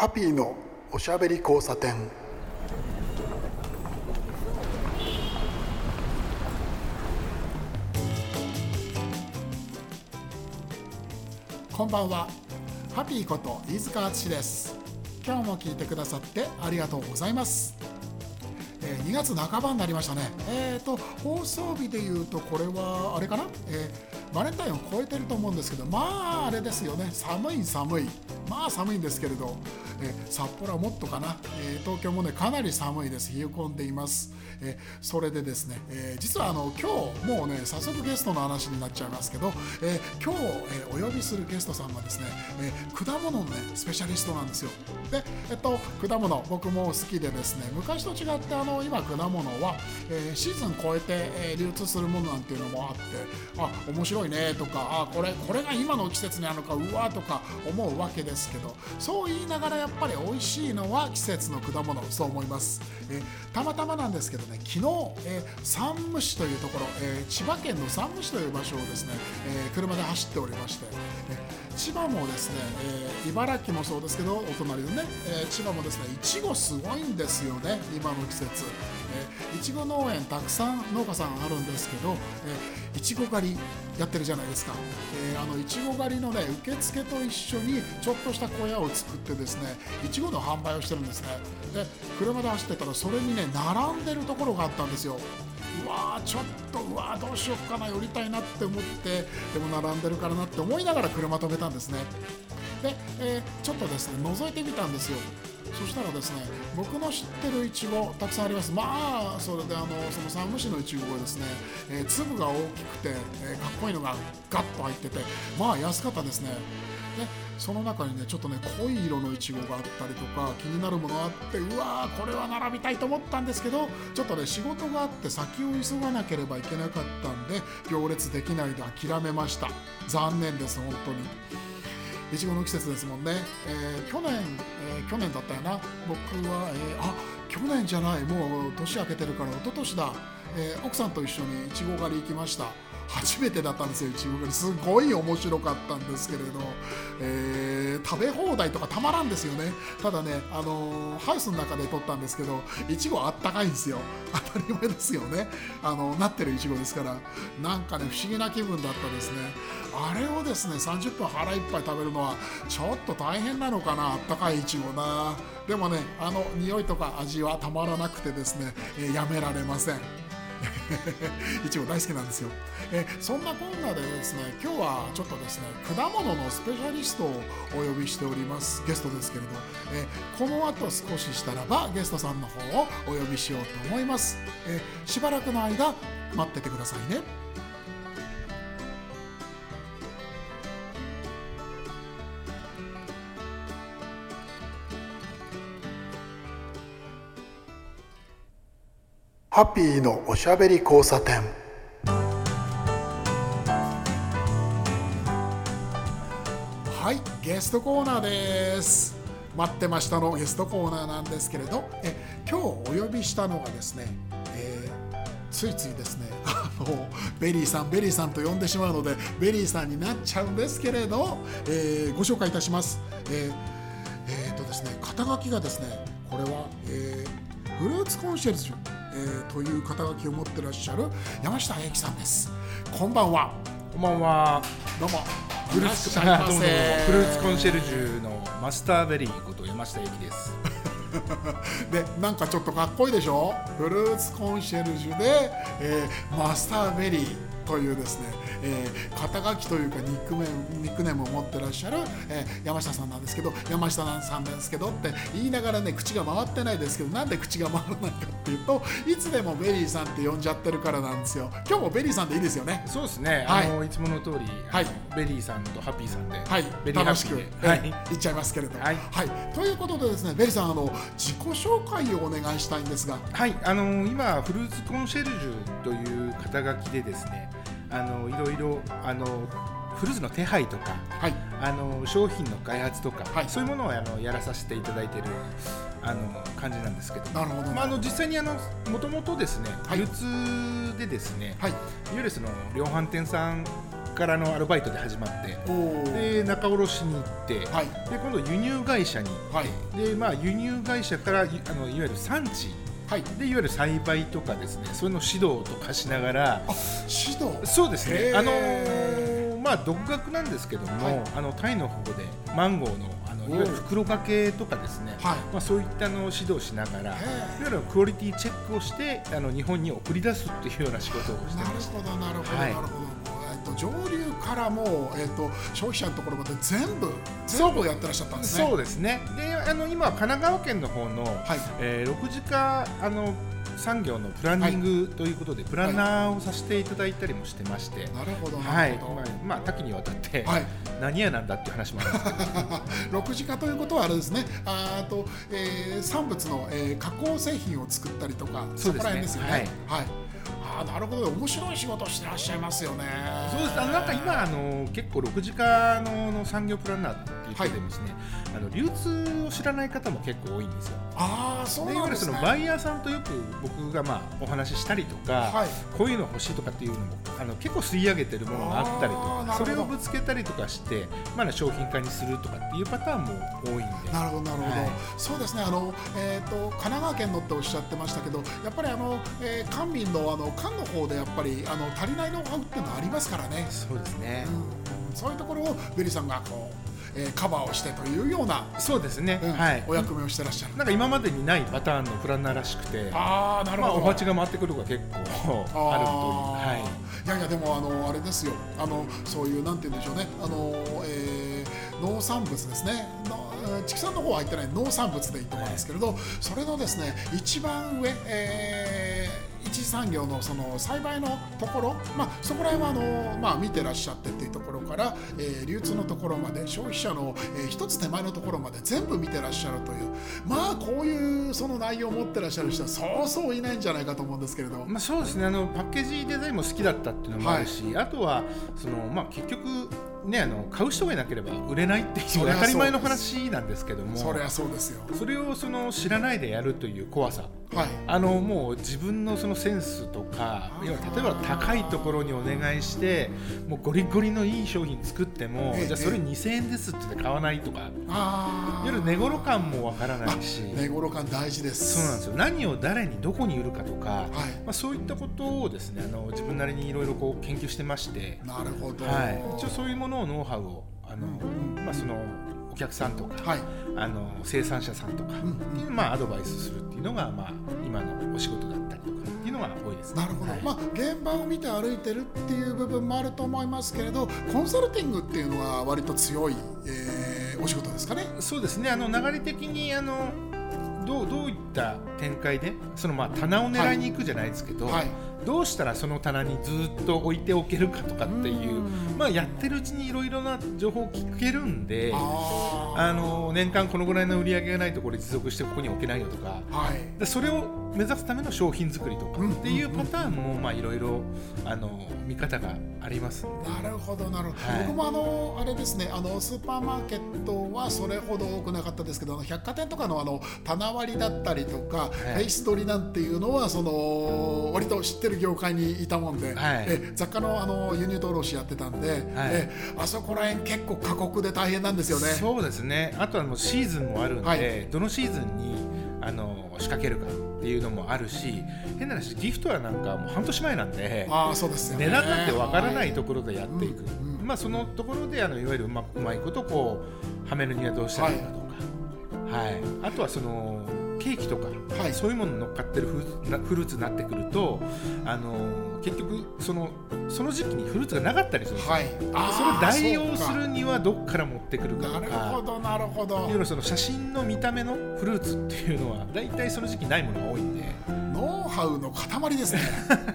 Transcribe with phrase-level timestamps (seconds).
[0.00, 0.56] ハッピーの
[0.90, 1.94] おしゃべり交差点。
[11.70, 12.28] こんばんは。
[12.94, 14.74] ハッピーこと飯塚敦です。
[15.22, 17.76] 今日も聞いてくださってありがとうございます、
[18.82, 20.30] えー2月半ばになりましたね。
[20.48, 25.98] えーと放送日でいうとこれはあれかな、えーバレンタインを超えてると思うんですけどま
[26.44, 27.10] ああれですよね。
[27.12, 28.08] 寒い寒い。
[28.48, 29.56] まあ寒いんですけれど、
[30.02, 33.32] え札幌はもっとかな、え東京もねかなり寒いです。
[33.34, 34.32] 冷え込んでいます、
[34.62, 40.40] えそれでですね、え実はあの今日もうね早速ゲストの話になっちゃいますけど、えー今日、
[40.72, 42.26] えお呼びするゲストさんがですね、
[42.60, 44.70] え果物のねスペシャリストなんですよ。
[45.10, 49.76] でえっと果物僕も好きでですね昔と違ってあの今果物は、
[50.10, 53.00] えシーズン超えて、え流通するものなんていうのもあって
[53.58, 64.86] あ面白いねとかあこれこれが今の季節にあるのかうわとか思うわけですけどそう言いながらやっっぱり美味しいのは季節の果物そう思います、えたまたまなんですけどね昨日、
[65.26, 69.12] え山武市というところ、えー千葉県の山武市という場所をですね、
[69.46, 70.86] えー車で走っておりまして、
[71.30, 71.36] え
[71.76, 72.60] 千葉もですね、
[73.24, 78.64] えー茨城もそうですけどお隣のね、えー千葉もですねいちごすごいんですよね今の季節、
[79.52, 82.16] えいちご農園たくさん農家さんあるんですけど、
[82.94, 83.56] えいちご狩り
[83.98, 84.72] やってるじゃないですか、
[85.32, 91.28] えーあのいちご狩りのね受付と一緒にちょっとした小屋を作ってですねいちごの販売をしてるんですね。
[91.74, 91.86] で
[92.18, 95.16] 車で走ってたらそれにね並んでるところがあったんですよ。
[95.84, 101.98] うわーちょっとうわーどうしようかな寄りたいなって思ってでも並んでるからなって思いながら車止めたんですね。
[102.82, 105.18] で、えーちょっとですね覗いてみたんですよ。
[105.72, 106.42] そしたらですね
[106.76, 108.72] 僕の知ってるいちごたくさんあります。
[108.72, 108.82] ま
[109.36, 111.44] あそれであのその山武市のいちごはですね、
[111.90, 113.08] えー粒が大きくて、
[113.44, 114.14] えーかっこいいのが
[114.50, 115.18] ガッと入ってて
[115.58, 116.50] まあ安かったですね。
[117.18, 117.26] で
[117.58, 129.68] その中にねちょっとね濃い色のいちごがあったりとか気になるものがあってうわーこれは並びたいと思ったんですけどちょっとね仕事があって先を急がなければいけなかったんで行列できないで諦めました。
[130.06, 131.69] 残念です本当に。
[132.32, 133.32] いちごの季節ですもんね、
[133.66, 135.80] えー去年、えー去年だったよな。
[136.06, 136.18] 僕
[136.48, 137.14] は、えーあ
[137.48, 138.22] 去年じゃない。
[138.22, 140.12] もう年明けてるから一昨年だ、
[140.56, 142.66] えー奥さんと一緒にいちご狩り行きました。
[143.10, 146.60] 初めてだったんですよいちご狩りすごい面白かったんですけれど、
[147.20, 149.72] えー食べ放題とかたまらんですよね。
[150.02, 153.98] ただね、あのーハウスの中で撮ったんですけどいちごあったかいんですよ。
[154.32, 155.48] 当たり前ですよね。
[155.82, 157.16] あのなってるいちごですから。
[157.62, 159.52] なんかね不思議な気分だったですね。
[159.92, 162.34] あれをですね30分腹いっぱい食べるのは
[162.68, 164.12] ちょっと大変なのかな。
[164.12, 165.34] あったかいいちごな。
[165.68, 170.29] でもねあの匂いとか味はたまらなくてですね、えーやめられません。
[171.64, 172.50] いちご大好きなんですよ、
[172.92, 175.66] えそんなこんなでですね今日はちょっとですね
[175.96, 177.42] 果物のスペシャリストを
[177.74, 179.50] お呼びしておりますゲストですけれど、
[179.92, 180.06] え
[180.38, 185.94] この後少ししたらばゲストさんの方をお呼びしようと思います、えしばらくの間
[186.34, 187.22] 待っててくださいね。
[199.60, 201.42] ハッピーのおしゃべり交差点。
[206.98, 209.14] はいゲストコーナーです。
[209.54, 212.16] 待ってましたのゲストコーナーなんですけれどえ
[212.48, 214.06] 今日お呼びしたのがですね、
[214.56, 217.06] えーついついですね あの
[217.38, 222.98] ベリーさんベリーさんと呼んでしまうのでベリーさんになっちゃうんですけれど、えーご紹介いたします。
[223.30, 223.54] えー
[224.26, 231.04] えーとですね肩書きがですねこれは、えーフルーツコンシェルジュ、えーという肩書きを持ってらっしゃる
[231.42, 232.50] 山下栄紀さんです。
[232.96, 233.52] こんばんは。
[233.92, 234.62] こんばんは。
[234.98, 235.18] どうも。
[235.70, 236.10] フルーツ
[237.42, 240.52] コンシェルジュのマスターベリーこと山下栄紀です。
[241.90, 243.54] でなんかちょっとかっこいいでしょ？
[243.78, 245.50] フルーツコンシェルジュで、
[245.80, 247.36] えーマスターベリー
[247.70, 248.26] というですね、
[248.64, 261.50] えー肩書きというかニックネームニックネームを持ってらっしゃる、えー山下さんなんですけど山下さんですけどって言いながらね口が回ってないですけどなんで口が回らないかっていうといつでもベリーさんって呼んじゃってるからなんですよ。
[261.68, 262.82] 今日もベリーさんでいいですよね。
[262.86, 263.44] そうですね。
[263.46, 263.66] はい。
[263.66, 264.36] あのいつもの通り、
[264.68, 264.86] はい。
[265.16, 266.64] ベリーさんとはぴいさんで、はい。
[266.84, 267.44] ベリーハ楽しく、はい。
[267.78, 268.96] ー言っちゃいますけれどはい。
[269.54, 273.18] ということでですねベリーさんあの自己紹介をお願いしたいんですが。
[273.32, 277.48] はい、あの今フルーツコンシェルジュという肩書きでですね、
[277.90, 279.26] あのいろいろあの
[279.96, 281.34] フルーツの手配とか、はい。
[281.60, 283.48] あの商品の開発とか、はい。
[283.48, 285.28] そういうものをあのやらさせていただいている
[286.00, 288.54] あの感じなんですけど、なるほど、まあ、あの実際にあの
[288.90, 289.98] もともとですね、はい。
[289.98, 291.70] 流通でですね、はい。
[291.70, 291.80] いわ
[292.14, 293.64] ゆるその量販店さん
[294.14, 297.86] からのアルバイトで始まっておおで仲卸に行って、はい。
[298.08, 300.06] で今度輸入会社に行って、はい。
[300.06, 302.68] でまあ、輸入会社からいあのいわゆる産地
[303.10, 303.24] はい。
[303.38, 306.74] でいわゆる栽培とかですねそういうのを指導とかしながらあ
[307.08, 307.58] 指導？
[307.64, 308.32] そうですね。
[308.34, 311.22] あのーまあ独学なんですけども、はい。
[311.36, 312.24] あのタイの方で
[312.56, 315.38] マンゴーのあのいわゆる袋掛けとかですね、はい。
[315.52, 317.16] まあ、そういったのを指導しながらいわ
[317.64, 321.98] ゆるクオリティチェックをしてあの日本に送り出すっていうような仕事をしてました。
[321.98, 322.74] ほどなるほど、はい。
[322.74, 323.04] なるほど。
[323.04, 323.09] えっ
[323.72, 327.12] と上流からもうえっと消費者のところまで全部
[327.46, 328.66] 全部やってらっしゃったんですね。
[328.66, 329.20] そうですね。
[329.36, 331.58] であの今は神奈川県の方の、はい。
[331.80, 333.34] えー、6時間あの
[333.76, 340.64] 産業のプランニングということで、プランナーをさせていただいたりもしてまして、なるほどはないるほど、まあ、まあ多岐にわたって、はい。
[341.00, 342.10] 何屋なんだっていう話もある。
[342.10, 344.44] んですけど6時化ということはあれですね。
[344.66, 348.98] ああと、えー産物の、えー加工製品を作ったりとかそうですね。
[348.98, 349.68] こら辺ですよね。
[349.86, 350.04] はい
[350.80, 351.28] はいあーなるほど。
[351.28, 353.04] 面白い仕事をしてらっしゃいますよね。
[353.50, 353.80] そうです。
[353.80, 358.14] あのなんか今あの結構6時間のの産業プランナーって言っててですね、
[358.56, 360.96] あの流通を知らない方も結構多いんですよ。
[361.16, 363.30] ああそうでいわゆるなんですねそのバイヤーさんとよく
[363.62, 365.68] 僕がまあお話ししたりとか、はい。
[365.96, 367.06] こういうの欲しいとかっていうのも
[367.38, 371.06] あの結構吸い上げてるものがあったりとかそれをぶつけたりとかして、
[371.36, 373.32] まあ、商品化にするとかっていうパターンも
[373.64, 374.12] 多いんで。
[374.12, 374.90] なるほどなるほど、はい。
[375.18, 375.62] そうですね。
[375.62, 384.46] あの、えー、と神奈川県のっておっしゃってましたけどやっぱりあの、えー官民のあの官の方でやっぱりあの足りないノウハウっていうのはありますからね、そうですね、
[385.10, 389.84] うん、そういうところをベリーさんがこう、えーカバーをしてというような、そうですね、うんはい。
[389.88, 390.76] お役目をしてらっしゃる。
[390.76, 398.52] なんか今までにないパターンのプランナーらしくてああなるまあ、ほど、お鉢が回ってくるのが結構あるという、はい、いやいやでもあのあれですよ。
[398.78, 400.28] あのそういうなんて言うんでしょうね。
[400.42, 400.72] あの、
[401.04, 403.06] えー農産物ですね。
[403.86, 409.09] 畜産の方は入ってない農産物でいいと思うんですけれど、それのですね一番上、えー
[409.64, 419.98] 一次産業のその栽培のところ、まあ、そこら辺はあの、まあ、見てらっしゃってっていうところから、えー流通のところまで消費者の、えー一つ手前のところまで全部見てらっしゃるという
[420.46, 424.84] まあこういうその内容を持ってらっしゃる人はそうそういないんじゃないかと思うんですけれど。
[424.86, 428.42] まあ、そうですねあのパッケージデザインも好きだったっていうのもあるし、あとは
[428.76, 429.88] その、まあ、結局、
[430.24, 435.02] ね、あの買う人がいなければ売れないっていう当たり前の話なんですけどもそりゃそうですよ。
[435.14, 437.88] それをその知らないでやるという怖さはい。
[438.06, 443.30] あのもう自分のそのセンスとか要は例えば高いところにお願いして
[443.68, 448.88] もうゴリゴリのいい商品作ってもええじゃあそれ2000円ですって買わないとかああ。
[448.88, 451.94] いわゆる値頃感もわからないし値頃感大事です。
[451.94, 454.28] そうなんですよ何を誰にどこに売るかとか、はい。
[454.28, 459.04] まあ、そういったことをですねあの自分なりにいろいろ研究してまして、なるほど。
[459.04, 462.22] はい、一応そういうものをノウハウをあの、うんまあ、その
[462.72, 463.60] お客さんとか、はい。
[463.96, 467.52] あの生産者さんとかうんっていう、まあ、アドバイスするっていうのが、まあ、
[467.84, 470.22] 今のお仕事だったりとかっていうのが多いですね。
[470.22, 470.62] なるほど、はい。
[470.62, 478.24] まあ現場を見て歩いてるっていう部分もあると思いますけれどコンサルティングっていうのは割と強い、えーお仕事ですかね。
[478.40, 478.88] そうですね。
[478.88, 480.32] あの流れ的にあの
[481.04, 485.06] どうどういった展開でそのまあ棚を狙いに行くじゃないですけど、はい
[485.44, 486.70] どうしたらその棚にず
[487.02, 489.18] っと置いておけるかとかっていううん。
[489.18, 496.60] まあ、やってるうちにいろいろな情報を聞けるんであの年間このぐらいの売り上げがないところで持続してここに置けないよとか。
[496.70, 497.18] はい。
[497.18, 501.22] でそれを目指すための商品作りとかうんっていうパターンもまあいろいろ
[501.64, 503.44] あの見方があります
[503.82, 504.86] なるほどなるほど、はい。
[504.86, 516.86] 僕もあのあれですねあのスーパーマーケットはそれほど多くなかったですけどあの百貨店とかのあの棚割りだったりとか、フェイス取りなんていうのはその割と知ってる業界にいたもんで、はい。
[516.88, 522.26] え雑貨のあの輸入登録やってたんで、えあそこら辺結構過酷で大変なんですよね。
[522.28, 523.14] そうですね。
[523.18, 524.88] あとはもうシーズンもあるんで、はい。
[524.90, 525.74] どのシーズンに
[526.20, 528.62] あの仕掛けるかっていうのもあるし
[528.98, 532.06] 変な話ギフトはなんかもう半年前なんでああそうですよね。
[532.06, 537.02] 値段なんてわからないところでやっていく、うんうんまあ、そのところであのいわゆるうまうまいことこ
[537.46, 538.58] うはめるにはどうしたらいいかと
[539.50, 539.80] か、はい。
[540.02, 540.79] あとはその
[541.20, 544.80] ケーキとか、はいそういうものに乗っかってるフルーツになってくると
[545.24, 546.90] あの結局その
[547.28, 549.06] その時期にフルーツがなかったりするんですよ、はい。
[549.52, 553.58] それを代用するにはどっから持ってくるかかなるほどなるほどいわゆ。
[553.58, 559.80] るその写真の見た目のフルーツっていうのは大体その時期ないものが多いんでノウハウの塊ですね。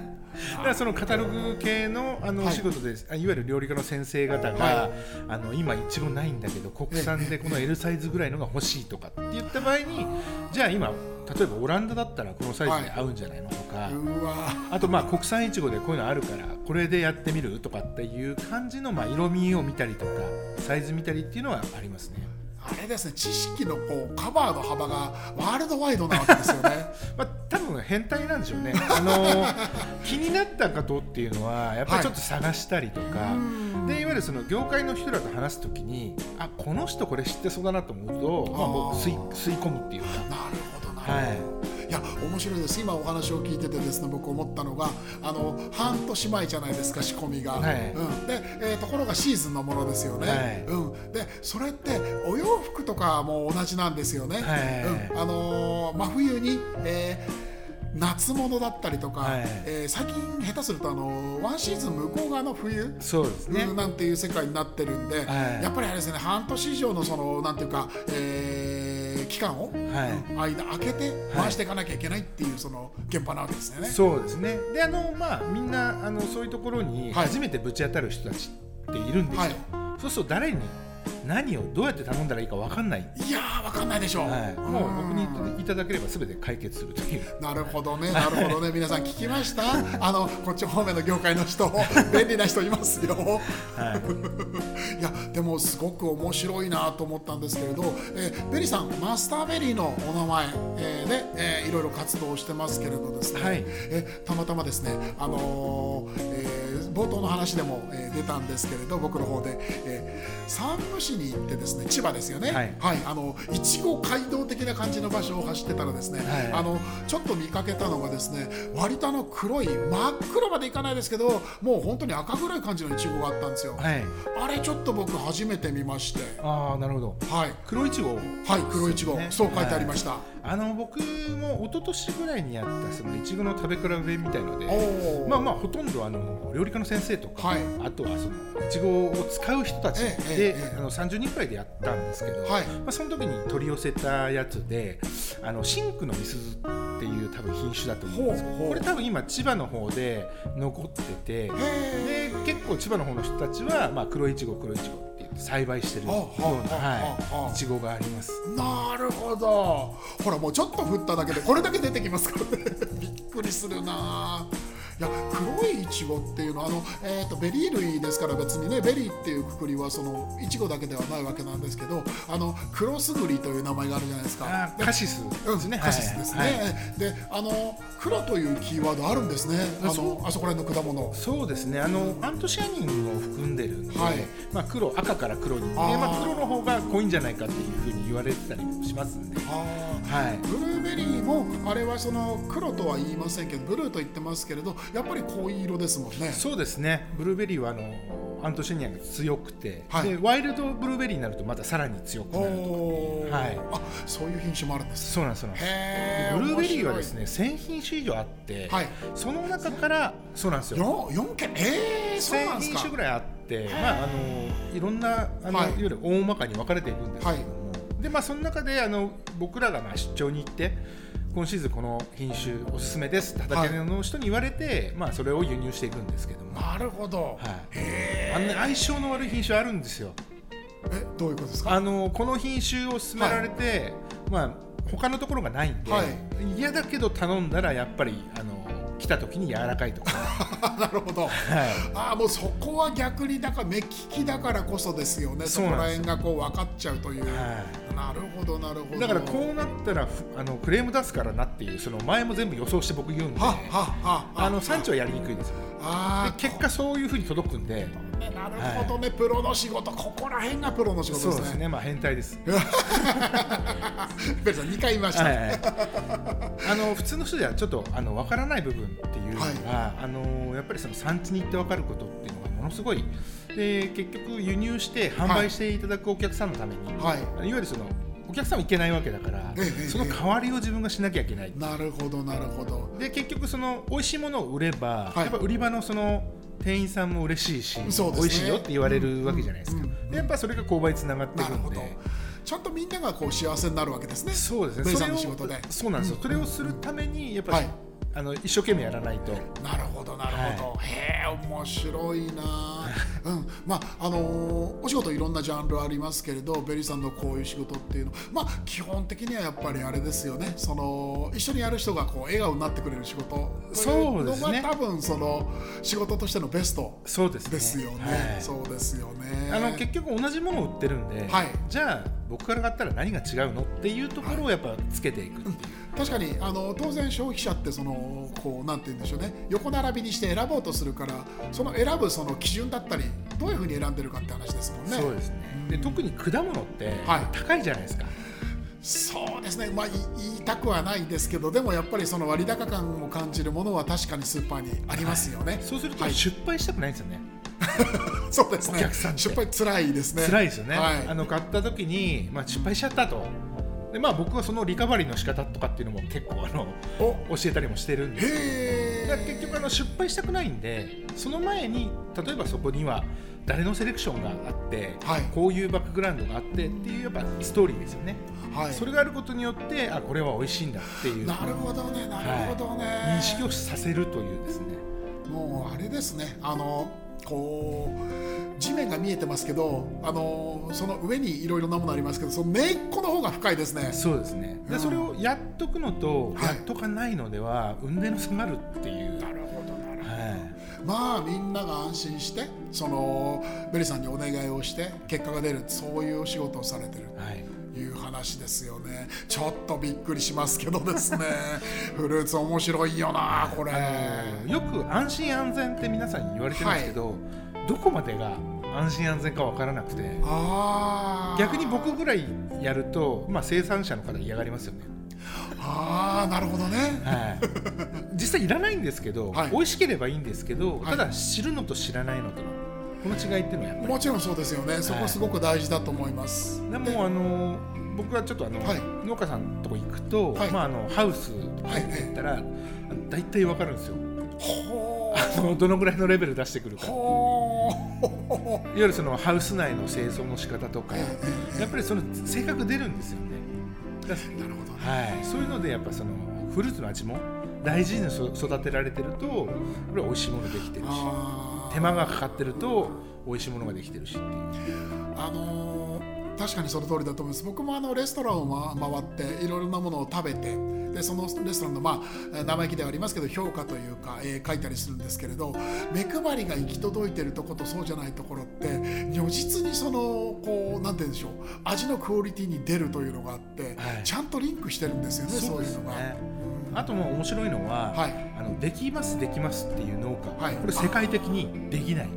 [0.57, 2.53] だからそのカタログ系のあのはい。
[2.53, 4.89] お仕事です、あいわゆる料理家の先生方が、は
[5.27, 10.05] あの今いちごないんだけど国産でこの L サイズぐらいのが欲しいとかって言った場合に
[10.51, 10.91] じゃあ今
[11.33, 14.35] 例えばオランダだったらこのサイズで合うんじゃないのとか、うわ。
[14.71, 20.11] あとまあ国産いちごでこういうのあるからこれでやってみるとかっていう感じのまあ色味を見たりとか
[20.59, 22.35] サイズ見たりっていうのはありますね。
[22.67, 24.95] あれですね知識のこうカバーの幅が
[25.37, 26.85] ワールドワイドなわけですよね。
[27.15, 28.73] まあ、多分変態なんでしょうね。
[28.89, 29.45] あの
[30.03, 33.87] 気になったことっていうのはやっぱりちょっと探したりとか、うん。
[33.87, 42.79] でいわゆるその業界の人らと話すときにあこの人これ知ってそうだなと思うとまあ、もう吸い吸い込むっていうか、なるほどなるほど、はいいや面白いです。
[42.79, 44.89] 今お話を聞いててですね僕思ったのが
[45.21, 47.91] あの半年前じゃないですか仕込みが、はい。
[47.91, 50.63] うん、で、えーところがシーズンのものですよね、はい。
[50.67, 55.11] うん、でそれってお洋服とかも同じなんですよね、はい。
[55.13, 55.19] うん。
[55.19, 57.55] あのー真冬に、えー
[57.97, 59.43] 夏物だったりとか、はい。
[59.65, 60.15] えー最近
[60.45, 65.63] 下手するとあのワンシーズン向こう側の冬そうですね、なんていう世界になってるんで、はい。
[65.63, 68.64] やっぱりあれですね半年以上のそのなんていうか、えー
[69.25, 70.53] 期間を、はい。
[70.53, 73.89] 間空けて回していかなきゃいけないっていうその現場なわけですよね。
[73.89, 74.57] そうですね。
[74.73, 77.27] であのまあみんなあのそういうところにはい。
[77.27, 78.49] 初めてぶち当たる人たち
[78.89, 79.55] っているんですよ、はい。
[79.99, 80.59] そうすると誰に
[81.25, 84.29] 何をどうやって頼んだらいいか分かんない、いやーわかんないでしょう。
[84.29, 87.41] はい、もう僕にいただければ全て解決するという。
[87.41, 89.63] なるほどね、 なるほどね、皆さん聞きました？
[89.99, 91.71] あのこっち方面の業界の人、
[92.13, 93.15] 便利な人いますよ。
[93.75, 94.01] はい。
[94.99, 97.83] いや、でもすごく面白いなと思ったんですけれど、
[98.15, 100.45] えーベリーさん、マスターベリーのお名前、
[100.77, 103.41] えーで、えーいろいろ活動してますけれどですね。
[103.41, 103.63] はい。
[103.65, 112.51] えたまたまですね、あのーえー冒頭の話でも、えー出たんですけれど僕の方で、えー山武市に行ってですね千葉ですよね。
[112.79, 112.97] はい。
[113.05, 116.51] あのいちご街道的な感じの場所を走ってたらですね、はい。
[116.53, 124.03] あのちょっと見かけたのがですね割とあの黒い真っ黒までいかないですけどもう本当に赤黒い感じのいちごがあったんですよ、はい。
[124.39, 126.19] あれちょっと僕初めて見まして。
[126.41, 127.15] ああなるほど。
[127.29, 127.51] はい。
[127.65, 128.21] 黒いちごはい
[128.71, 129.27] 黒いちご、ね。
[129.29, 134.67] そう書いてありました、あの僕も一昨年ぐらいにやったそのいちごの食べ比べみたいので
[135.27, 137.61] まあまあほとんどあの料理家の先生とか、はい。
[137.83, 140.75] あとはそのいちごを使う人たちで、ええええ。
[140.77, 142.65] あの30人くらいでやったんですけど、はい。
[142.65, 144.99] まあ、その時に取り寄せたやつで
[145.41, 146.59] あのシンクのみすずっ
[146.99, 151.53] ていう多分品種だと思うんですけどこれ多分今千葉の方で残っててへで
[152.27, 158.31] え結構千葉の方の人たちは、まあ、黒いちご黒いちごって栽培してるような、はい、いちごがあります。
[158.55, 159.95] なるほど。
[160.23, 162.65] ほらもうちょっと振っただけでこれだけ出てきますからね。
[162.99, 164.47] びっくりするな
[164.97, 174.45] いや黒いいちごっていうのはあの、えー、とベリー類ですから別にねベリーっていうくくりはそのいちごだけではないわけなんですけどあのクロスグリという名前があるじゃないですか。
[174.79, 175.21] あカシス。
[175.21, 175.79] うんですね。
[175.79, 176.99] カシスですね、はいはい。
[176.99, 179.57] であの黒というキーワードあるんですね。
[179.81, 181.13] あのあそこら辺の果物。
[181.13, 181.81] そうですね。
[181.81, 184.17] あのアントシアニンを含んでるんで、はい。
[184.53, 185.97] まあ、黒赤から黒にで、あー。
[185.97, 190.37] まあ、黒の方が濃いんじゃないかっていうふうに言われてたりもしますんで、あはい。
[190.37, 196.31] ーブルーベリーもあれはその黒とは言いませんけどブルーと言ってますけれどやっぱり濃い色ですもんね。
[196.31, 197.07] そうですね。
[197.17, 197.93] ブルーベリーはあの
[198.43, 200.09] アントシアニンが強くて、はい。
[200.09, 203.31] でワイルドブルーベリーになるとまたさらに強くなるとおー。
[203.31, 203.59] はい。
[203.71, 205.51] あそういう品種もあるんですそうなんですブ
[206.39, 208.87] ルーベリーはですね1000品種以上あって、はい。
[209.15, 210.77] その中からそうなんですよ。
[210.77, 211.51] よ4件？
[211.55, 212.79] えー、そうなん1000ですか。
[212.79, 215.69] 品種ぐらいあって、まあ、あのいろんなあの、はい。
[215.69, 220.77] い、わゆる大まかに分かれているんですけれども、でまあ、その中であの僕らがまあ出張に行って
[221.35, 223.35] 今シーズンこの品種おすすめです。
[223.35, 230.13] って畑の人に言われて、まあ、それを輸入していくんですけども、なるほど、はい、へあのね相性の悪い品種あるんですよ。
[230.89, 231.73] ーえどういうことですか？
[231.73, 233.91] あのこの品種を勧められて、
[234.31, 234.51] まあ
[234.89, 236.07] 他のところがないんで、はい。
[236.57, 238.54] 嫌だけど頼んだらやっぱりあの
[238.97, 240.11] 来た時に柔らかいとか、
[240.79, 241.23] なるほど。
[241.23, 241.31] はい、
[241.93, 245.45] ああもうそこは逆にだから目利きだからこそですよね。
[245.45, 247.63] そこら辺がこう分かっちゃうという、は
[247.95, 248.99] なるほどなるほど。
[249.01, 253.59] だからこうなったらふあのクレーム出すからなっていうその前も全部予想して僕言うんではっはっ
[254.03, 257.87] はあの産地はやりにくいですよあ結果そういうふうに届くんで
[258.19, 259.91] ねなるほどね、プロの仕事。
[259.91, 261.33] ここら辺がプロの仕事でね。
[261.33, 261.67] そうですすね。
[261.67, 262.51] まあ変態です、 ベ
[264.51, 265.59] ルさん2回言いました、はいはい
[266.67, 273.03] あの普通の人ではちょっとあの分からない部分っていうのは、あのやっぱりその産地に行って分かることっていうのがものすごい。
[273.55, 277.19] で結局輸入して販売していただくお客さんのために、はい。
[277.19, 277.85] い、わゆるその
[278.27, 282.95] お客さんはいけないわけだから、ええその代わりを自分がしなきゃいけないなるほどなるほど。
[282.99, 285.19] で結局その美味しいものを売れば、はい。
[285.19, 286.23] やっぱ売り場のその
[286.63, 287.85] 店員さんも嬉しいし、ね。
[287.85, 289.89] 美味しいよって言われるわけじゃないですか、うん。
[289.89, 290.11] うん。
[290.11, 291.97] でやっぱそれが購買につながっていくんで。
[292.45, 294.31] ちゃんとみんながこう幸せになるわけですね。
[294.33, 294.83] そうですね。
[294.91, 295.07] そうな
[295.97, 297.84] んですよ、それをするためにやっぱり、はい
[298.15, 299.33] あの一生懸命やらないと。
[299.61, 302.89] なるほどなるほど、へえ面白いな。
[303.25, 303.47] うん。
[303.67, 308.11] まああのーお仕事いろんなジャンルありますけれどベリーさんのこういう仕事っていうの。
[308.31, 310.53] まあ基本的にはやっぱりあれですよね。
[310.55, 313.51] その一緒にやる人がこう笑顔になってくれる仕事。
[313.73, 314.61] そうですね。
[314.63, 317.51] 多分その仕事としてのベストそうですね。
[317.51, 317.97] ですよね。
[318.33, 318.41] はい。
[318.41, 319.49] そうですよね。
[319.51, 321.47] あの結局同じものを売ってるんで、はい。
[321.67, 325.55] じゃあ僕から買ったら何が違うのっていうところをやっぱつけていくっていう、
[325.97, 329.33] 確かにあの当然消費者ってそのこうなんて言うんでしょうね。
[329.49, 331.13] 横並びにして選ぼうとするから
[331.51, 333.03] その選ぶその基準だったり
[333.37, 334.97] どういうふうに選んでるかって話ですもんね。
[334.97, 335.67] そうですね。
[335.69, 337.27] で特に果物ってはい。
[337.31, 338.05] 高いじゃないですか、
[338.81, 345.59] そうですね、まあ、い言いたくはないですけどでもやっぱりその割高感を感じるものは確かにスーパーにありますよね。
[345.61, 346.13] そうするとはい。
[346.13, 347.19] 失敗したくないんですよね、
[348.31, 348.79] そうですね。
[348.79, 350.23] お客さん失敗つらいですね。
[350.25, 351.07] 辛いですよね、はい。
[351.07, 353.25] あの買った時に、まあ、失敗しちゃったと。
[353.93, 356.67] で、まあ、僕はそのリカバリーの仕方とかっていうのも結構あの
[356.99, 357.35] お。
[357.35, 363.03] 教えたりもしてるんですけど結局あの失敗したくないんでその前に例えばそこには
[363.45, 365.21] 誰のセレクションがあって、はい。
[365.33, 368.15] こういうバックグラウンドがあってっていうやっぱストーリーですよね、
[368.53, 371.25] はい、それがあることによってあこれは美味しいんだっていう。
[371.25, 372.85] なるほどねなるほどね、
[373.17, 374.65] 認識をさせるというですね。
[375.29, 376.37] もうあれですね。
[376.41, 376.91] あの
[377.23, 377.91] こ
[378.57, 383.91] う地面が見えてますけどあのその上にいろいろなものありますけどその根っこの方が深いですね。
[383.93, 384.57] そうですね。
[384.65, 384.71] うん。
[384.71, 386.45] でそれをやっとくのと、はい。
[386.45, 390.11] やっとかないのでは運命の差があるっていう、なるほどなるほど。
[390.11, 390.55] はい。
[390.85, 393.43] まあみんなが安心してその
[393.73, 397.05] ベリーさんにお願いをして結果が出るそういうお仕事をされてる。
[397.17, 397.43] はい。
[397.43, 399.07] という話ですよね。
[399.27, 401.25] ちょっとびっくりしますけどですね。
[401.95, 403.71] フルーツ面白いよなこれ。
[404.47, 407.15] よく安心安全って皆さんに言われてるんですけど、
[407.67, 408.33] どこまでが
[408.75, 410.03] 安心安全か分からなくて
[411.39, 412.25] 逆に僕ぐらい
[412.61, 414.79] やると、まあ、生産者の方嫌がりますよね、
[415.59, 416.77] ああなるほどね。
[417.03, 417.39] はい、
[418.13, 419.51] 実際いらないんですけど、はい。
[419.51, 420.85] 美味しければいいんですけど、はい。
[420.85, 422.64] ただ知るのと知らないのとの
[423.05, 423.87] この違いっていうのはやっぱり。
[423.87, 424.81] もちろんそうですよね。
[424.81, 427.55] そこすごく大事だと思います、でもあの
[427.95, 428.81] 僕はちょっとあの、はい。
[429.05, 430.51] 農家さんのとこ行くと、はい。
[430.51, 431.31] まあ、あのハウス
[431.63, 433.95] 入っていったら、あの大体わかるんですよ。
[434.39, 436.87] ほあのどのぐらいのレベル出してくるか。
[436.87, 441.05] いわゆるそのハウス内の清掃の仕方とか、え
[441.57, 443.25] えやっぱりその性格出るんですよね。
[444.01, 445.15] だなるほどね。
[445.15, 446.09] はい、そういうのでやっぱその
[446.53, 447.17] フルーツの味も
[447.63, 449.47] 大事にそ育てられてるとこ
[449.95, 450.89] れは美味しいものできてるし
[451.75, 452.89] 手間がかかってると
[453.27, 454.25] 美味しいものができてるしっていう。
[455.17, 457.45] あのー確かにその通りだと思います。
[457.45, 459.03] 僕もあのレストランを、ま、回っ
[459.37, 460.53] ていろいろなものを食べて
[460.91, 461.99] でそのレストランの、まあ
[462.33, 465.55] えー、生意気ではありますけど評価というか、えー書いたりするんですけれど
[465.93, 468.67] 目配りが行き届いてるとことそうじゃないところって
[469.13, 469.99] 如実にその
[470.43, 471.31] こうなんて言うんでしょう
[471.63, 474.03] 味のクオリティに出るというのがあって、はい。
[474.03, 475.31] ちゃんとリンクしてるんですよね。
[475.31, 475.95] そういうのが。
[476.75, 478.13] あともう面白いのは、はい。
[478.37, 480.55] あのできますできますっていう農家、はい。
[480.55, 482.09] これ世界的にできない。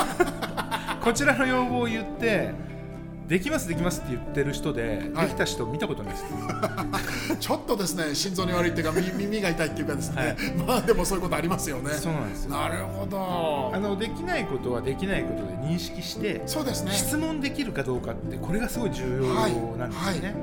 [1.04, 2.52] こちらの要望を言って
[3.28, 5.26] できますできますって言ってる人で、はい。
[5.26, 7.36] できた人見たことないです。
[7.38, 10.36] ちょっとですね心臓に悪いっていうかみ 耳が痛いっていうかですね、はい。
[10.66, 11.90] まあでもそういうことありますよね。
[11.90, 12.50] そうなんですよ。
[12.52, 13.72] なるほど。
[13.74, 16.92] あのできないことはできないことで認識してそうですね。
[16.92, 20.34] 質問できるかどうかってこれがすごい重要なんですよね、はい。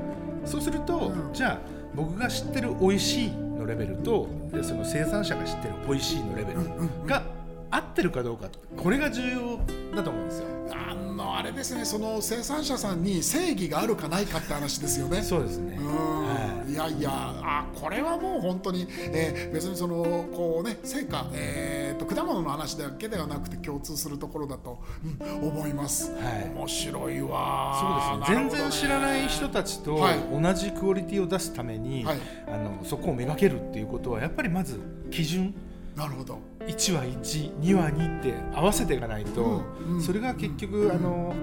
[0.44, 1.32] そうすると、うん。
[1.32, 6.58] じゃあ僕が知ってる美味しいのレベルとでその生産者が知ってる美味しいのレベル
[7.06, 7.22] が
[7.70, 9.58] 合ってるかどうかこれが重要
[9.96, 10.46] だと思うんですよ。
[10.72, 11.84] あのあれですね。
[11.84, 15.22] その生産者さんに正義があるかないかって話ですよね。
[15.22, 15.86] そうですね、うん。
[16.26, 26.52] はいいやいやあこれはもう本当に、えー別にそのこうね成果、えー、と果物の話だけではなくて共通するところだと、うん思います、はい。
[26.54, 28.36] 面白いわそうですね。
[28.36, 30.18] 全なるほど然知らない人たちとはい。
[30.42, 32.18] 同じクオリティを出すために、はい。
[32.48, 35.54] あのそこをめがけるっていうことはやっぱりまず基準。
[35.96, 36.38] なるほど。
[36.66, 40.02] 1は12は2って合わせていかないと、うんうん。
[40.02, 41.34] それが結局、あの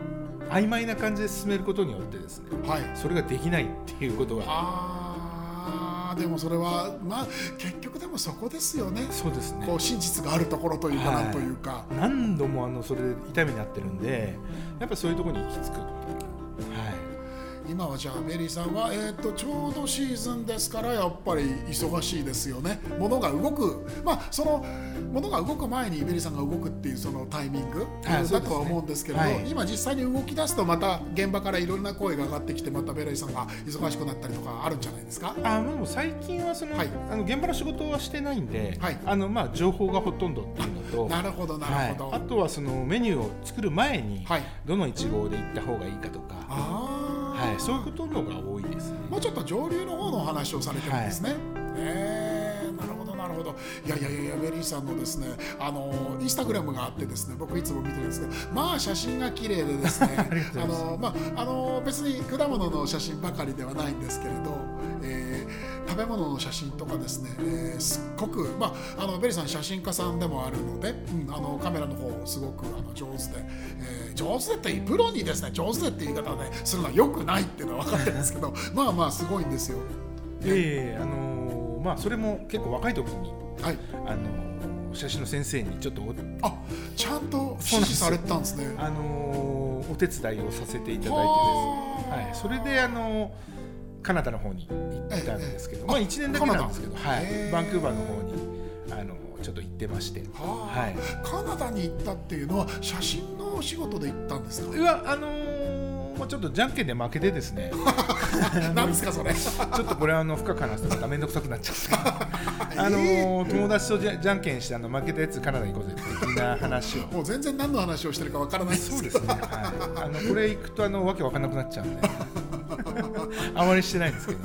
[0.49, 2.81] 曖昧な感じで進めることによってですねはい。
[2.93, 4.43] それができないっていうことが
[6.15, 9.07] でもそれはまあ結局でもそこですよね。
[9.11, 9.65] そうですね。
[9.65, 11.23] こう真実があるところというか、はい。
[11.25, 11.85] なんというか。
[11.91, 14.37] 何度もあのそれで痛みになってるんで
[14.79, 16.00] やっぱそういうところに行き着く
[17.67, 22.79] 今はじゃあベリーさんは、えー、とちょうどシーズンですからやっぱり忙しいですよね。
[22.99, 23.85] 物が動く。
[24.03, 24.65] まあその
[25.11, 29.49] 物が動く前にベリーさんが動くっていうそのタイミング、だとは思うんですけれど、はい。
[29.49, 35.35] 今実際に動き出すとまた現場からいろんな声が上がってきてまたベリーさんが忙しくなったりとかあるんじゃないですか？
[35.37, 36.89] い、あもう最近はその,、はい。
[37.09, 38.97] あの現場の仕事はしてないんで、はい。
[39.05, 44.43] あのまあ、情報がほとんどっていうのとなるほどなるほど、はい、あとはそのメニューを作る前に、はい。
[44.65, 47.10] どのいちごで行った方がいいかとか、あー
[47.47, 48.99] はい、そういうことのが多いですね。
[49.09, 51.35] もうちょっと上流の方のお話をされてるんですね。
[51.75, 55.27] えーなるほどなるるほどいやいやいやベリーさんのですね
[55.59, 60.09] あのインスタグラムがあってですね僕いつも見てるんですけどまあ写真が綺麗でですね
[60.55, 64.55] あのまああの別に果物の写真ばかりではないんですけれど、
[65.01, 65.40] えー、
[65.91, 73.45] 食べ物の写真とかですね、えー、すっごくまああのベリーさん写真家さんでもあるので、うん、あのカメラの方すごくあの上手で、
[74.07, 79.79] えー、上手でってプロにですね上手でって言い方で、ね、するのはよくないっていうのは分かってるんですけど まあまあすごいんですよ。
[80.43, 83.77] ええー、あのー、まあそれも結構若い時に、はい、
[84.07, 86.01] あのー、写真の先生にちょっと
[86.41, 86.55] あ
[86.95, 88.73] ちゃんと指示されたんですね。
[88.77, 89.01] あの
[89.91, 91.49] お手伝いをさせていただいてで
[91.99, 92.07] す。
[92.07, 93.31] ね、はい、それであの
[94.01, 98.33] カナダの方に行ったんですけど、まあ1年だけなんですけど、はい、バンクーバーの方に
[98.91, 104.77] あのちょっと行ってまして、はい、カナダに行ったっていうのは写真のお仕事で行ったんですか？
[104.77, 105.27] いやあの
[106.17, 107.71] もうちょっとじゃんけんで負けてですね。
[108.75, 109.33] 何ですかそれ。
[109.33, 117.07] ちょっとこれはあの深く話すとまた面倒くさくなっちゃうん あのー、友達とじゃじゃんけんしてあの負けたやつカナダ行こうぜ的な話を。
[117.07, 119.39] もう全然何の話をしてるかわからないそうですね、はい、
[120.05, 122.01] あのこれ行くとあのわけわかんなくなっちゃうんで
[123.55, 124.39] あまりしてないんですけど。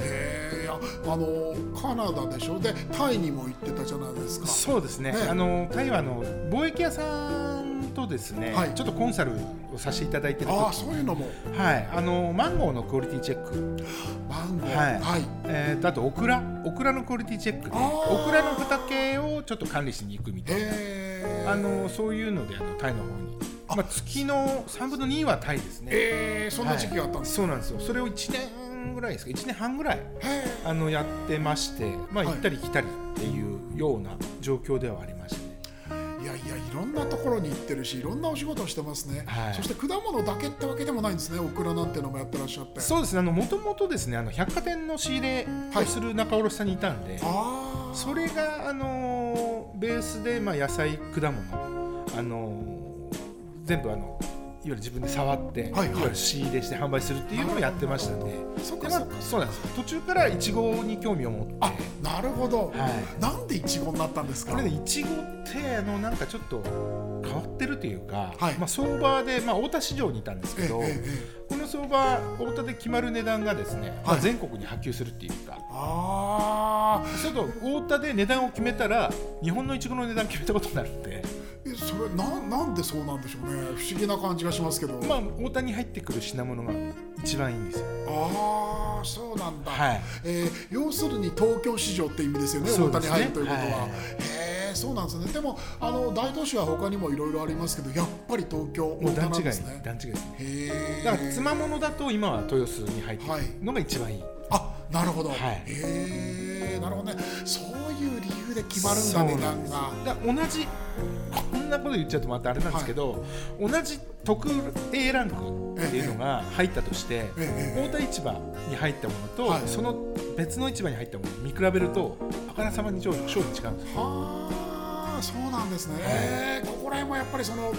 [0.00, 2.58] えー、あのカナダでしょ？
[2.58, 4.46] でタイにも行ってたじゃないですか。
[4.46, 7.02] そうですね、ね、あのタイはあの貿易屋さ
[7.60, 9.32] んとですね、はい、ちょっとコンサル
[9.74, 11.26] をさせていただいてるあそういうのも。
[11.56, 11.88] はい。
[11.94, 13.84] あのマンゴーのクオリティチェック。
[14.28, 14.76] マンゴー。
[14.76, 16.42] はい、はい、えー、あとオクラ。
[16.64, 20.68] オクラのクオリティチェックでオクラの畑をちょっと管理しに行くみたいな
[21.46, 23.24] あのそういうのであのタイの方に。
[23.66, 25.90] まあ、月の3分の2はタイですね。
[25.92, 27.80] えー、そんな時期があったんです、はい、そうなんですよ。
[27.80, 30.00] それを1年ぐらいですか、1年半ぐらい
[30.64, 35.43] あのやってまして、まあ、行ったり来たりっていうような状況ではありました
[36.26, 42.80] やいやいろんなところに行ってるしいろんなお仕事をしてますね、はい、そして果物だけってわけでもないんですねオクラなんてのもやってらっしゃって。
[42.80, 51.42] そうですねもともとですねあの百貨店の仕入れをする仲卸さんにいたんで、はい、それがあのベースで、まあ、野菜果物
[52.16, 53.10] あの
[53.64, 54.33] 全部あのい
[54.70, 58.34] わゆる自分で触って、はいはい、いわゆる仕入れして販売するっていうのをやってましたんで。
[58.58, 58.76] そ
[59.20, 59.60] そうなんです。
[59.76, 61.54] 途中からいちごに興味を持って。
[61.60, 61.72] あ
[62.02, 64.52] なるほど、はい、なんでいちごになったんですか？
[64.52, 65.12] これねいちごっ
[65.44, 66.62] てあのなんかちょっと
[67.24, 71.04] 変わってるというか、はい、まあ、相場で、まあ、太田市場にいたんですけど、えええ、
[71.48, 75.58] この相場太田で決まる値段がですね、はい、まあ、全国に波及するっていうか。
[75.70, 79.10] あちょっと太田で値段を決めたら
[79.42, 81.22] 日本のいちごの値段決めたことになるんで。
[81.66, 83.60] えそれななんでそうなんでしょうね。
[83.76, 84.94] 不思議な感じがしますけど。
[85.06, 86.72] まあ大谷に入ってくる品物が
[87.22, 87.86] 一番いいんですよ。
[88.08, 90.02] ああそうなんだ、はい。
[90.24, 93.92] えー、要するに東京市場って意味ですよね大谷に入るということは、はい、へ
[94.70, 95.26] えそうなんですね。
[95.32, 99.82] でもあの大都市は他にもいろいろありますけどやっぱり東京大田なんですね。
[99.84, 101.02] 段違いですね。
[101.04, 107.22] だからつまものだと今は豊洲に入ってるのが一番いい、はい、あなるほど、はい、へえなるほどね。
[107.44, 109.90] そういう理由で決まるんだ値段が。
[110.04, 110.66] だ同じ
[111.50, 113.12] こんなこと言っちゃうとまたあれなんですけど、
[113.58, 114.48] はい、同じ特
[114.92, 115.34] A ランク
[115.82, 117.30] っていうのが入ったとして、
[117.76, 118.32] 大田市場
[118.68, 119.96] に入ったものと、はい、その
[120.36, 122.16] 別の市場に入ったものを見比べると
[122.48, 123.70] あからさまに商品違うんですよ。
[123.96, 124.48] は
[125.18, 127.72] あそうなんですね、はい、ここら辺もやっぱりその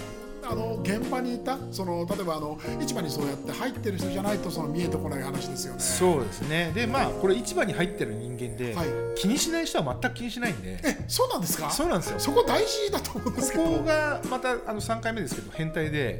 [0.48, 5.80] あの現場にいたその例えばあの市場にそうやって入ってる人じゃないとその見えてこない話ですよね。
[5.80, 6.72] そうですね。
[6.74, 10.78] でまあこれ市場に入ってる人間で、はい、気にしない人は全く気にしないんで。
[10.84, 11.70] えそうなんですか？
[11.70, 12.20] そうなんですよ。
[12.20, 13.64] そこ大事だと思うんですけど。
[13.64, 16.18] ここがまたあの3回目ですけど変態で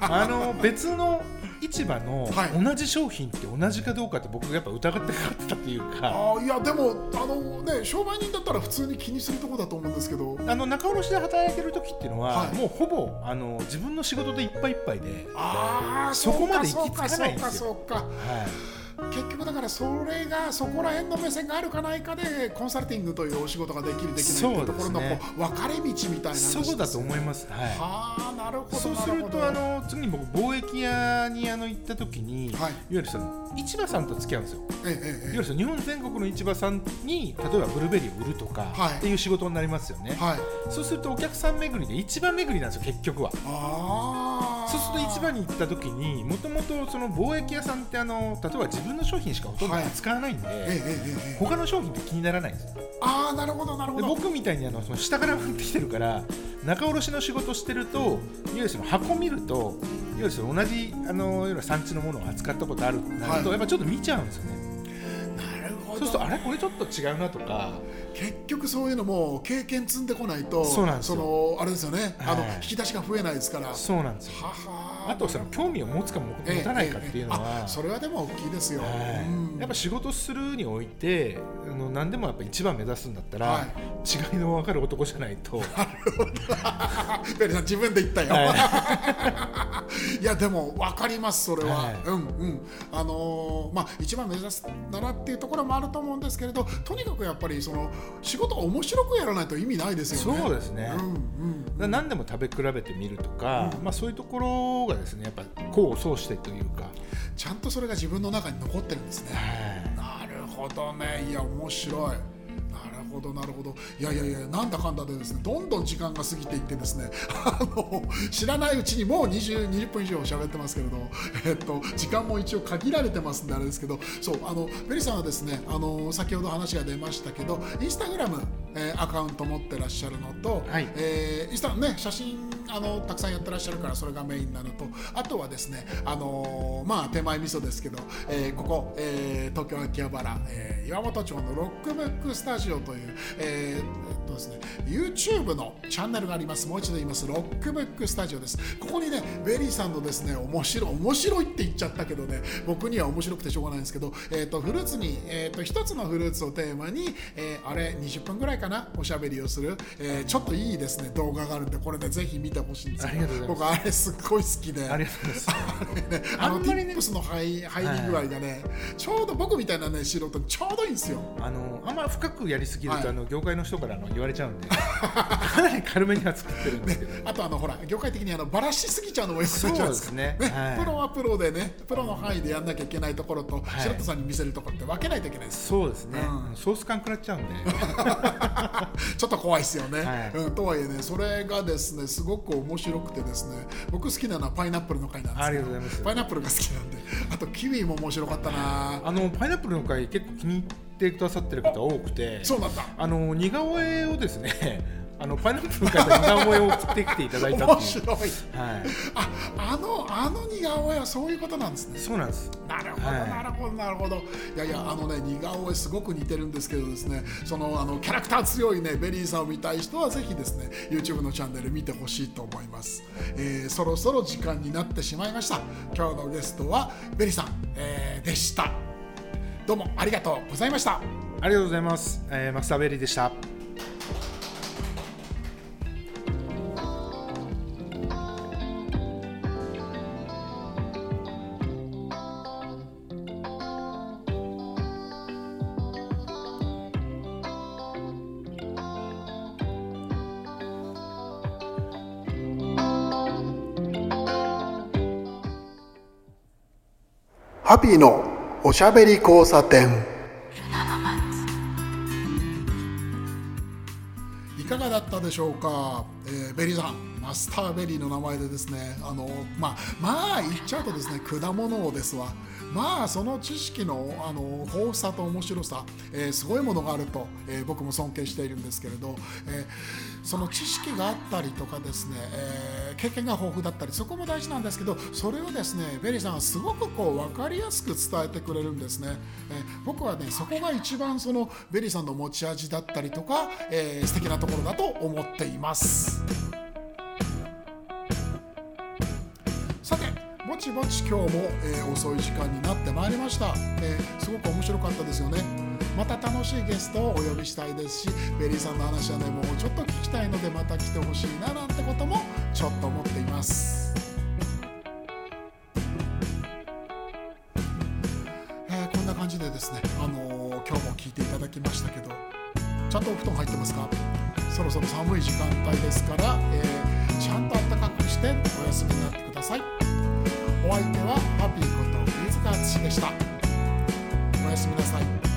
[0.00, 1.22] あの別の
[1.64, 2.28] 市場の
[2.62, 10.36] 同じ商品って同じかどうかって僕がやっぱ疑ってかかってたっていうか、あいやでもあのね商売人だったら普通に気にするところだと思うんですけど。
[10.46, 17.76] あの仲卸で働いてる時っていうのは、はい、もうほぼあの自分の仕事でいっぱいいっぱいであそこまで行き着かないんですよ。
[17.76, 18.28] そうかそうかそうか。
[18.28, 27.46] はい結局だからそれがそこら辺の目線があるかないかでコンサルティングというお仕事ができるできないというところのこう分かれ道みたいな、ね、そうだと思います。
[27.50, 27.68] はい。
[27.78, 28.76] はあなるほど。
[28.76, 34.60] そうするとあの次に僕貿易屋にあの行った時に、はい、いわゆるその市場さんと付き合うんですよ。
[34.84, 40.12] ええええ、いわゆるその日本全国の市場さんに例えばブルーベリーを売るとか、はい、っていう仕事になりますよね。
[40.12, 40.38] はい。
[40.70, 43.30] そうするとお客さん巡りで市場巡りなんですよ結局は。
[43.44, 44.53] ああ。
[44.74, 50.56] そうすると市場に行った時にもともとその貿易屋さんってあの例えば自分の商品しかほとんど使わないんで、はい、
[51.38, 52.82] 他の商品って気にならないんですよ。
[53.00, 54.06] ああなるほどなるほど。
[54.08, 56.22] 僕みたいにあのその下から降ってきてるから
[56.64, 58.18] 仲卸の仕事してるといわ
[58.56, 59.70] ゆるその箱見るといわ
[60.18, 64.56] ゆるその同じあのいわゆる産地のものを扱ったことあるなると、やっぱちょっと見ちゃうんですよね。
[65.62, 66.00] なるほど。
[66.00, 66.38] そうするとあれ？
[66.38, 67.72] これちょっと違うなとか
[68.14, 73.74] 結局そういうのも経験積んでこないとそうなんですそのあれですよね、はい、あの引き出しが増えないですから。
[73.74, 74.32] そうなんですよ。
[74.42, 74.94] はは。
[75.06, 78.82] あとその興味を持つか持たないかっていうのは、それはでも大きいですよ、
[79.58, 81.38] やっぱ仕事するにおいて
[81.70, 85.62] あの何でもやっぱ一番目指すんだったら、はい、違いの分かる男じゃないと。
[87.64, 89.84] 自分で言ったよ、は
[90.18, 92.60] い、 いやでも分かりますそれは、はい、うんうん。
[92.92, 97.90] あのー、まあ一番目指すならっていうところもあると思うんですけれどとにかくやっぱりその
[98.22, 100.40] 仕事を面白くやらないと意味ないですよね。
[100.40, 101.84] そうですね、うんうん。
[101.84, 106.88] うん、何でも食べ比べてみるとか、うん、まあそういうところがですねやっぱ功を奏してというか。
[107.36, 111.26] ちゃんとそれが自分の中に残ってるんですね、なるほどね。
[111.28, 112.16] いや面白い
[113.14, 113.74] ほどなるほど。
[113.98, 117.10] いやいやいやなんだかんだでですねどんどん時間が過ぎていってですね
[117.44, 120.96] あの知らないうちにもう 20, 20分以上喋ってますけれど、
[121.44, 128.42] えっと、時間も一応限られてますんであれですけどそうあのベリさんはですねあの先ほど話が出ましたけどインスタグラム、
[128.74, 137.98] えー、アカウント持ってらっしゃるのと、はい、えー、インスタね写真あのたくさんやってらっしゃるからそれがメインなのとあとはですねあのまあ手前味噌ですけど、
[138.28, 143.03] えー、ここ、えー、東京秋葉原、えー、岩本町のロックブックスタジオという、
[143.38, 144.60] えー、っとですね。
[144.86, 146.66] YouTube のチャンネルがあります。
[146.68, 147.26] もう一度言います。
[147.26, 148.58] ロックブックスタジオです。
[148.78, 158.88] ここにねベリーさんのですね面白い面白いって言っちゃったけどね僕には面白くてしょうがないんですけど、えー、っとフルーツに、えー、っと一つのフルーツをテーマに、えー、あれ20分ぐらいかな？
[158.96, 161.78] おしゃべりをする、えー、ちょっといいですね動画があるんで。
[161.78, 164.88] これねぜひ見てほしいんですけど僕あれすっごい好きで。
[164.88, 165.50] ありがとうございます。
[165.50, 171.20] あれねあのティップスの入入り具合がね、はい、ちょうど僕みたいなね素人にちょうどいいんですよ。
[171.40, 174.68] あのあんま深くやりすぎると、はい、あの業界の人からの言われちゃうんで。
[174.68, 187.54] かなり軽めには作ってるんですけど、ね、あとあのほら業界的にあのバラしすぎちゃうのもよくないですねね、はい、プロはプロでねプロの範囲でやんなきゃいけないところと、はい、素人さんに見せるところって分けないといけないですそうですね、うん、ソース感食らっちゃうんで。
[189.16, 193.56] ちょっと怖いですよね、はい、うん、とはいえねそれがですねすごく面白くてですね
[193.90, 196.98] 僕好きなのはパイナップルの回なんですけどパイナップルが好きなんで。
[197.30, 199.00] あとキウイも面白かったな。
[199.04, 202.86] あのパイナップルの回結構気に入ってくださってる方多くてそうなんだ。
[202.96, 207.78] あの似顔絵をですね あのパイナップルから似顔絵を送ってきていただいたっていう。
[207.78, 208.28] 面白い、はい、
[209.14, 211.98] ああのあの似顔絵はそういうことなんですね。
[211.98, 212.50] そうなんです。
[212.68, 214.16] なるほど、はい、なるほどなるほど。
[214.16, 223.02] いやいやあのね似顔絵すごく似てるんですけどですねそのあのキャラクター強いねベリーさんを見たい人はぜひですね YouTube のチャンネル見てほしいと思います、
[223.36, 225.60] えー、そろそろ時間になってしまいました。
[225.96, 228.93] 今日のゲストはベリーさん、えー、でした
[229.66, 231.00] どうもありがとうございました。
[231.40, 233.32] ありがとうございます、えー、マスターベリーでした。
[257.62, 258.33] はぴいの
[258.66, 259.86] おしゃべり交差点。
[264.58, 272.32] いかがだったでしょうか、えー、ベリーさんマスターベリーの名前でですねあのまあまあ言っちゃうとですね果物をですわ。
[272.74, 279.14] まあその知識のあの豊富さと面白さ、えー、すごいものがあると、えー、僕も尊敬しているんですけれど、
[279.46, 279.64] えー、
[280.24, 289.16] その知識があったりとかですね、え経験が豊富だったりそこも大事なんですけどそれをですねベリーさんはすごくこう分かりやすく伝えてくれるんですね、
[289.50, 296.43] え僕はねそこが一番そのベリーさんの持ち味だったりとか、えー、素敵なところだと思っています。
[300.54, 305.42] ぼちぼち今日も、えー、遅い時間になってまいりました、えー、すごく面白かったですよね。
[305.96, 312.22] また楽しいゲストをお呼びしたいですしベリーさんの話はねもうちょっと聞きたいのでまた来てほしいななんてことも
[312.54, 313.94] ちょっと思っています。
[318.70, 322.10] えー、こんな感じでですね、あのー、今日も聞いていただきましたけど
[322.90, 323.88] ちゃんとお布団入ってますか？
[324.52, 328.28] そろそろ寒い時間帯ですから、えー、ちゃんと暖かくして
[328.62, 329.73] お休みになってください。
[330.66, 333.12] お相手はハッピーこと飯塚敦でした。
[334.46, 335.33] おやすみなさい。